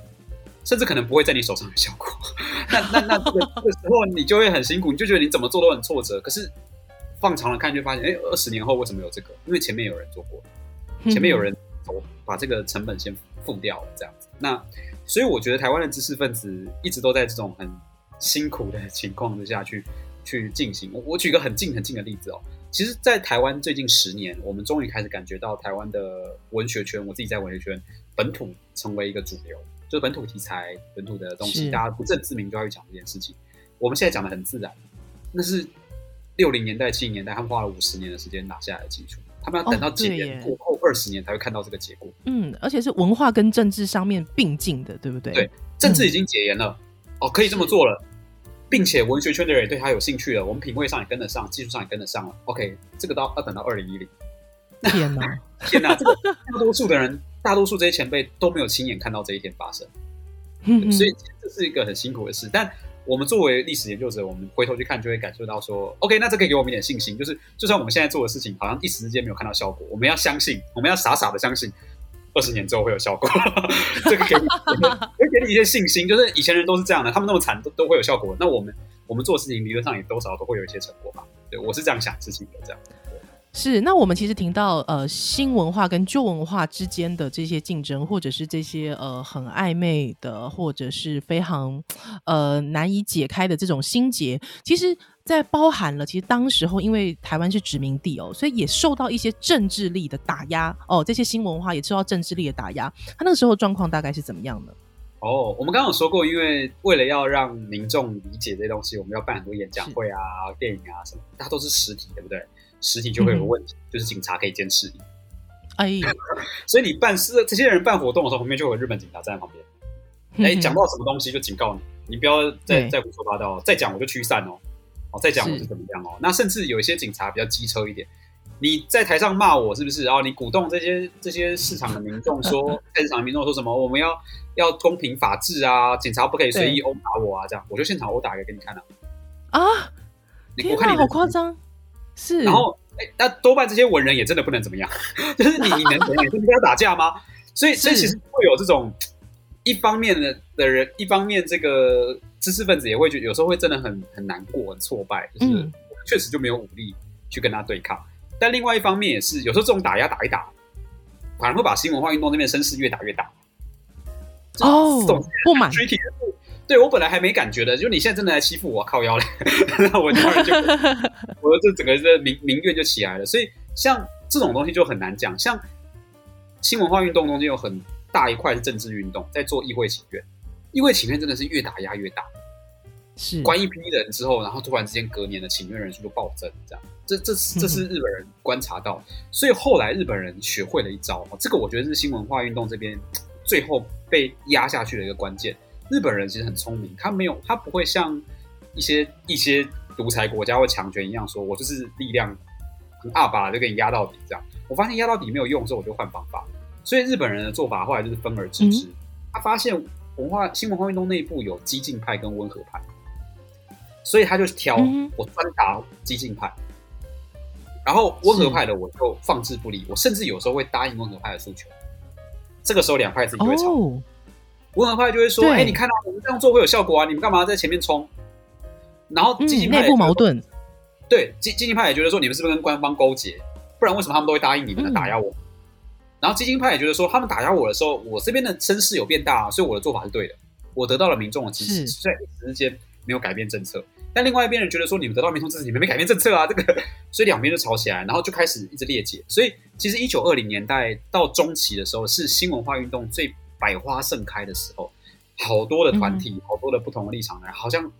[0.63, 2.07] 甚至可能不会在你手上有效果。
[2.71, 6.19] 那那那这个这个时候你就会很辛苦，你就觉得你怎么做都很挫折。
[6.21, 6.51] 可是
[7.19, 9.29] 放长了看，就发现，哎，二十年后为什么有这个？
[9.45, 10.41] 因为前面有人做过，
[11.11, 11.55] 前面有人
[12.25, 13.19] 把这个成本先付
[13.55, 14.27] 掉了，这样子。
[14.37, 14.61] 那，
[15.05, 17.71] 所以我觉得台湾的知识分子一直都在这种很
[18.19, 19.83] 辛苦的情况之下去
[20.23, 20.91] 去进行。
[20.93, 27.81] 我我举个很近很近的例子哦，其实，在台湾最近十年，我们终于开始感觉到台湾的文学圈，我自己在文学圈
[28.15, 29.57] 本土成为一个主流，
[29.87, 33.33] 就是本土题材、本土的东西，大家不正自明就要去讲这件事情。
[33.79, 34.71] 我们现在讲的很自然，
[35.31, 35.65] 那是
[36.35, 39.21] 六零年代、七零年代他们花了五十年的时间打下来的基础。
[39.47, 42.11] 他们要等到几年过后二十年才会看到这个结果。
[42.25, 45.31] 嗯，而且是文化跟政治上面并进的，对不对？
[45.31, 48.03] 对，政治已经解严了，嗯、哦，可以这么做了，
[48.67, 52.35] 并且文学圈的人也对他有兴趣了，我们品味上也跟得上，技术上也跟得上了。
[52.43, 54.05] OK，这个到要等到二零一零。
[54.81, 55.95] 天哪， 天哪！
[55.95, 59.87] 这个大多数的人，大多数这些前辈都没有亲眼看到这一天发生，
[60.65, 62.69] 嗯、所以这是一个很辛苦的事，但。
[63.07, 71.71] 我们作为历史研究者，我们回头去看，就会感受到说，OK，那这可以给我们一点信心，就是就算我们现在做的事情好像一时之间没有看到效果，我们要相信，我们要傻傻的相信，
[72.33, 73.29] 二十年之后会有效果。
[74.03, 74.47] 这个给你，
[75.17, 78.73] 会给你一些信心，就是以前人都是这样的，他们那么惨都都会有效果，那我们
[79.07, 81.23] 我们做事情理论上也多少都会有一些成果吧？
[81.49, 82.79] 对，我是这样想事情的，这样。
[83.53, 91.83] 是，那我们其实听到呃新文化跟旧文化之间的这些竞争，或者是这些呃很暧昧的，或者是非常
[92.25, 102.91] 呃难以解开的这种心结，其实，在包含了其实当时候因为台湾是殖民地哦，所以也受到一些政治力的打压哦，这些新文化也受到政治力的打压。
[103.17, 104.71] 他那个时候状况大概是怎么样呢？
[105.19, 110.19] 哦，我们刚刚有说过，因为为了要让民众理解这些东西，我们要办很多演讲会啊、
[110.59, 112.39] 电影啊什么，它都是实体，对不对？
[112.81, 115.01] 实体就会有问题，嗯、就是警察可以监视你。
[115.77, 115.99] 哎，
[116.65, 120.49] 所以你办事，这些人办活动的时候，旁边就有日本警察站在旁边。
[120.49, 121.81] 哎，讲到什么东西就警告你，
[122.15, 124.57] 你不要再再胡说八道，再讲我就驱散哦。
[125.11, 126.17] 哦，再讲我是怎么样哦？
[126.19, 128.07] 那甚至有一些警察比较机车一点，
[128.59, 130.03] 你在台上骂我是不是？
[130.03, 133.75] 然后你鼓动这些这些市场的民众说， 菜市场的民众说什么？
[133.75, 134.09] 我们要
[134.55, 138.81] 要公平法治啊，警察不可以随意殴打我啊，这样我就现场殴打一个给你看啊。
[139.51, 139.61] 啊！
[140.57, 141.55] 天哪，好夸张！
[142.17, 144.89] 是，然后哎，那多半这些文人也真的不能怎么样，
[145.39, 146.25] 就是你你能怎样？
[146.25, 147.13] 你跟他打架吗？
[147.53, 148.91] 所以所以其实会有这种
[149.63, 152.19] 一方面的的人，一方面这个。
[152.39, 155.69] 知识分子也会觉得有时候会真的很很难过、很挫败，就是
[156.05, 156.95] 确实就没有武力
[157.31, 157.97] 去跟他对抗。
[157.97, 160.47] 嗯、但另外一方面也是，有时候这种打压打一打，
[161.39, 163.29] 反而会把新文化运动那边声势越打越大。
[164.59, 165.03] 哦，
[165.43, 165.69] 不满。
[166.67, 169.23] 对，我本来还没感觉的，就你现在真的来欺负我，靠腰嘞，
[169.91, 170.53] 那我当然就，
[171.41, 173.25] 我这整个这民民怨就起来了。
[173.25, 175.37] 所以像这种东西就很难讲。
[175.39, 175.57] 像
[176.61, 180.21] 新文化运动中间有很大一块是政治运动，在做议会请愿。
[180.73, 182.21] 议会请愿真的是越打压越大，
[183.15, 192.99] 是关一批人之后，然后突然之间隔年的请愿人数就暴增，这样，这这这是 日本人观察到，嗯、所以后来日本人学会了一招，这个我觉得是新文化运动这边
[193.45, 195.55] 最后被压下去的一个关键。
[195.89, 198.21] 日本人其实很聪明，他没有，他不会像
[198.75, 202.35] 一些一些独裁国家或强权一样，说我就是力量
[202.99, 204.43] 很大把就给你压到底，这样。
[204.67, 206.43] 我发现压到底没有用之后，我就换方法。
[206.83, 208.93] 所以日本人的做法后来就是分而治之，嗯、
[209.33, 209.83] 他发现。
[210.17, 212.81] 文化新文化运动内部有激进派跟温和派，
[214.03, 214.75] 所以他就挑
[215.15, 216.51] 我专打激进派，
[217.85, 221.69] 然后温和派的我就放置不理，我甚至有时候会答应温和派的诉求。
[222.63, 223.65] 这个时候两派自己就会吵，
[224.77, 228.07] 温和派就会说：“哎，你看到我们这样做会有效果啊，你们干嘛在前面冲？”
[229.09, 230.41] 然后激进派内部矛盾，
[231.09, 233.37] 对激激进派也觉得说：“你们是不是跟官方勾结？
[233.79, 235.33] 不然为什么他们都会答应你们的打压我？”
[236.19, 240.35] 然后激进派也觉得说，他们打压我的时候，我这边的声势有变大啊，所以我的做法是对的，
[240.73, 242.71] 我得到了民众的支持，虽然一时之间
[243.05, 243.83] 没有改变政策。
[244.13, 246.63] 但另外一边人觉得说，你们得到民众支持，你们没改变政策啊，这个，
[247.11, 249.23] 所以两边就吵起来，然后就开始一直裂解。
[249.27, 254.91] 所以其实一九二零年代到中期的时候，是新文化运动最百花盛开的时候，
[255.37, 257.91] 好多的团体，好多的不同的立场的人，好像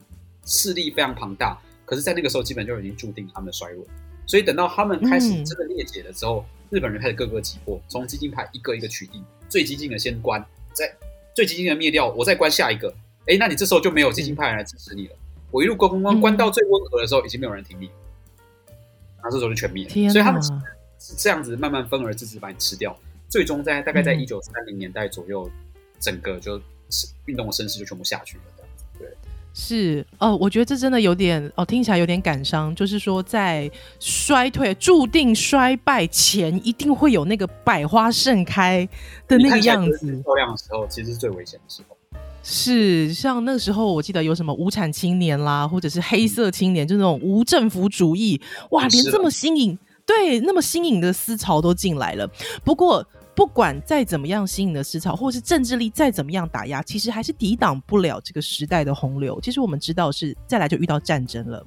[0.46, 1.58] 势力非常庞大。
[1.86, 3.86] 可是，在那个时候，基本就已经注定他们的衰弱。
[4.26, 6.46] 所以等到他们开始真的裂解了之后。
[6.70, 10.94] 日本人开始各个击破，从激进派一个一个取缔，最激进的先关，再
[11.34, 12.94] 最激进的灭掉，我再关下一个。
[13.26, 15.16] 哎，那你这时候就没有激进派人来支持你了。
[15.50, 17.90] 我一路关关关关到最温和的时候，已经没有人挺你，
[19.24, 20.12] 那这时候就全灭了。
[20.12, 20.42] 所以他们
[21.00, 22.94] 是这样子慢慢分而治之把你吃掉，
[23.30, 25.50] 最终在大概在一九三零年代左右，
[26.00, 28.44] 整个就是运动的声势就全部下去了。
[29.60, 32.76] 是哦，我觉得这真的有点哦，听起来有点感伤。
[32.76, 33.68] 就是说，在
[34.00, 38.88] 衰退、注定衰败前，一定会有那个百花盛开
[39.28, 40.22] 的那个样子。
[40.22, 41.98] 漂亮的时候，其实是最危险的时候。
[42.44, 52.30] 是，像那时候，我记得有什么无产青年啦，或者是黑色青年，就那种无政府主义，哇，连这么新颖，对，那么新颖的思潮都进来了。
[52.64, 53.04] 不过。
[53.38, 59.40] 不管再怎么样新颖的思潮，或是政治力再怎么样打压，其实还是抵挡不了这个时代的洪流。
[59.42, 61.64] 其实我们知道是再来就遇到战争了，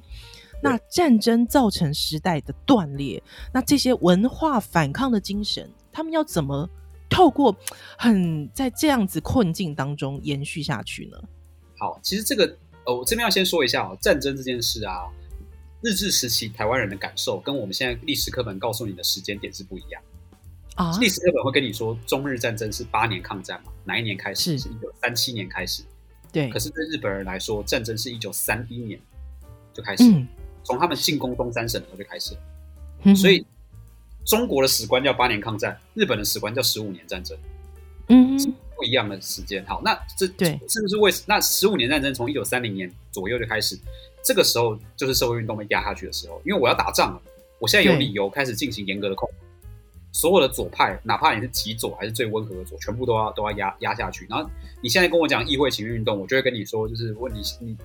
[0.61, 6.69] 那战争造成时代的断裂，那这些文化反抗的精神，他们要怎么
[7.09, 7.55] 透过
[7.97, 11.17] 很在这样子困境当中延续下去呢？
[11.77, 12.53] 好，其实这个
[12.85, 15.07] 呃，我这边要先说一下哦，战争这件事啊，
[15.81, 20.01] 日治时期台湾人的感受跟我们现在历史课本告诉你的时间点是不一样。
[20.75, 23.71] 啊，历史课本会跟你说，中日战争是八年抗战嘛？
[23.83, 24.57] 哪一年开始？
[24.57, 25.83] 是一九三七年开始。
[26.31, 26.49] 对。
[26.49, 28.99] 可是对日本人来说，战争是一九三一年
[29.73, 30.27] 就开始，嗯、
[30.63, 32.41] 从他们进攻东三省的时候就开始了。
[33.03, 33.45] 嗯、所以
[34.25, 37.37] 中国的史观叫八年抗战，日本的史观叫十五年战争。
[38.07, 38.37] 嗯，
[38.75, 39.63] 不一样的时间。
[39.65, 43.77] 好，那这对是不是为那十五年战争从一九三零年左右就开始？
[44.23, 47.21] 这个时候就是社会运动被压下去的时候，因为我要打仗了，
[47.59, 49.35] 我现在有理由开始进行严格的控制。
[50.11, 54.27] 所有的左派，哪怕你是极左还是最温和的左，全部都要都要压压下去。
[54.29, 54.49] 然后
[54.81, 57.77] 你现在跟我讲议会请愿运动，我就会跟你说，就是问你你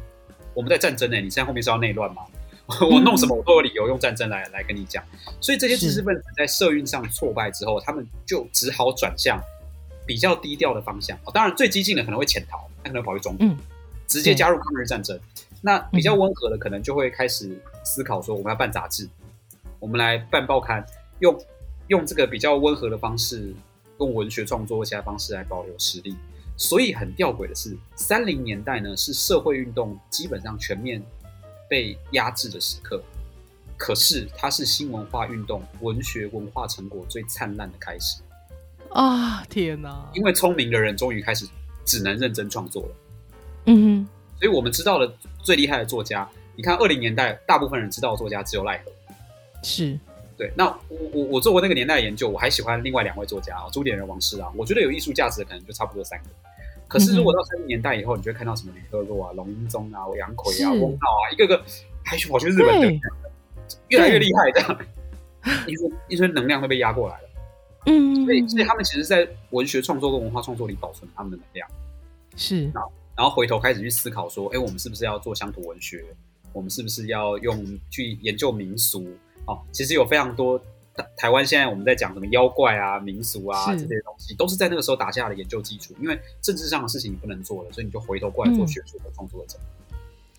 [0.54, 2.22] 我们在战争呢，你现在后面是要内乱吗？
[2.82, 5.04] 我弄什么我都有理由用战争来来跟你讲。
[5.40, 9.40] 所以这些知识分子在社运上挫败之后，他们就只好转向
[10.04, 11.16] 比较低调的方向。
[11.32, 13.46] 当然最激进的可能会潜逃，他可能跑去中国，
[14.08, 15.16] 直接加入抗日战争。
[15.62, 19.08] 那比较温和的可能就会开始思考说，我们要办杂志，
[19.78, 20.84] 我们来办报刊，
[21.20, 21.38] 用。
[21.88, 23.54] 用这个比较温和的方式，
[24.00, 26.16] 用文学创作或其他方式来保留实力，
[26.56, 31.02] 所以很吊诡的是，三零年代呢是社会运动基本上全面
[31.68, 33.02] 被压制的时刻。
[33.78, 38.22] 可是它是新文化运动、文学文化成果最灿烂的开始
[38.88, 39.44] 啊！
[39.50, 40.10] 天哪！
[40.14, 41.46] 因为聪明的人终于开始
[41.84, 42.88] 只能认真创作了。
[43.66, 44.08] 嗯哼，
[44.40, 45.12] 所以我们知道的
[45.42, 46.26] 最厉害的作家，
[46.56, 48.90] 你看二零年代大部分人知道的作家只有赖和。
[49.62, 50.00] 是。
[50.36, 56.26] 对，那我我我做过那个年代的研究，我还喜欢另外两位作家啊，朱点人、王世啊，我觉得有艺术价值的可能就差不多三个。
[56.86, 61.64] 可是如果到三零年代以后，你就会看到什么李克洛啊、龙应宗啊、杨奎啊、翁道啊，一个个
[62.04, 63.00] 还去跑去日本的，
[63.88, 64.78] 越来越厉害，这样，
[65.66, 67.28] 一堆一堆能量都被压过来了。
[67.86, 71.68] 嗯，所以所以他们其实，在文学创作跟文化创作里保存他们的能量。
[72.36, 76.04] 是，然后然后回头开始去思考说，哎，我们是不是要做乡土文学？
[76.52, 79.06] 我们是不是要用去研究民俗？
[79.46, 80.58] 哦，其实有非常多
[80.94, 85.94] 台台湾现在我们在讲什么妖怪啊、民俗啊这些东西，都是在那个时候打下的研究基础。
[86.00, 89.58] 因为政治上的事情你不能做了，所以你就回头过来做学术和创作者。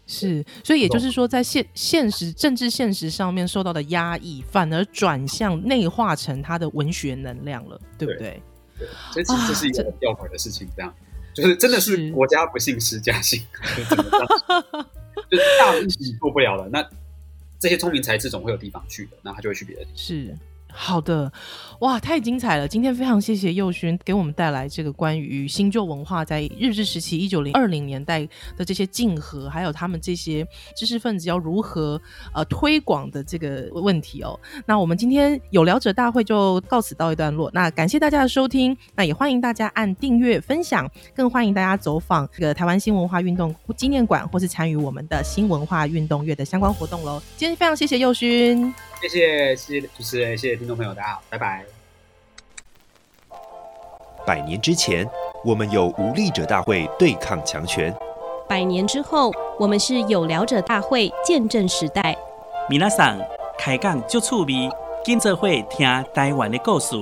[0.05, 8.41] 是，所以也就是说，在现现实政治现实上面受到的压抑，反而转向内化成他的文学能量了，对不对？
[8.80, 10.93] 对，所以其实这是一个很吊诡的事情，这样
[11.34, 13.41] 就是真的是国家不幸施家幸，
[15.30, 16.84] 就是大事情做不了了，那。
[17.60, 19.97] 这些聪明才智总会有地方去的，那他就会去别的地方。
[19.97, 20.38] 是。
[20.70, 21.32] 好的，
[21.80, 22.68] 哇，太精彩了！
[22.68, 31.99] 今天非常谢谢佑勋给我们带来这个关于新旧文化在日治时期一九零二零年代的这些竞合，还有他们这些知识分子要如何
[32.34, 34.39] 呃推广的这个问题哦。
[34.65, 37.49] 那我们今天有聊者大会就告此告一段落。
[37.53, 47.22] 那感谢大家的收听，那也欢迎大家按订阅、分享，更欢迎大家走访这个台湾新文化运动纪念馆，或是参与我们的新文化运动月的相关活动喽。
[47.36, 48.74] 今天非常谢谢佑勋。
[48.99, 51.63] 谢谢，谢谢主持人，谢谢听众朋友，大家好，拜拜。
[54.25, 55.07] 百年之前，
[55.43, 57.93] 我们有无力者大会对抗强权；
[58.49, 62.17] 百年之后，我们是有聊者大会见证时代。
[62.69, 63.19] 米拉桑
[63.57, 64.69] 开讲就趣味，
[65.05, 66.95] 今则会听台湾的故事。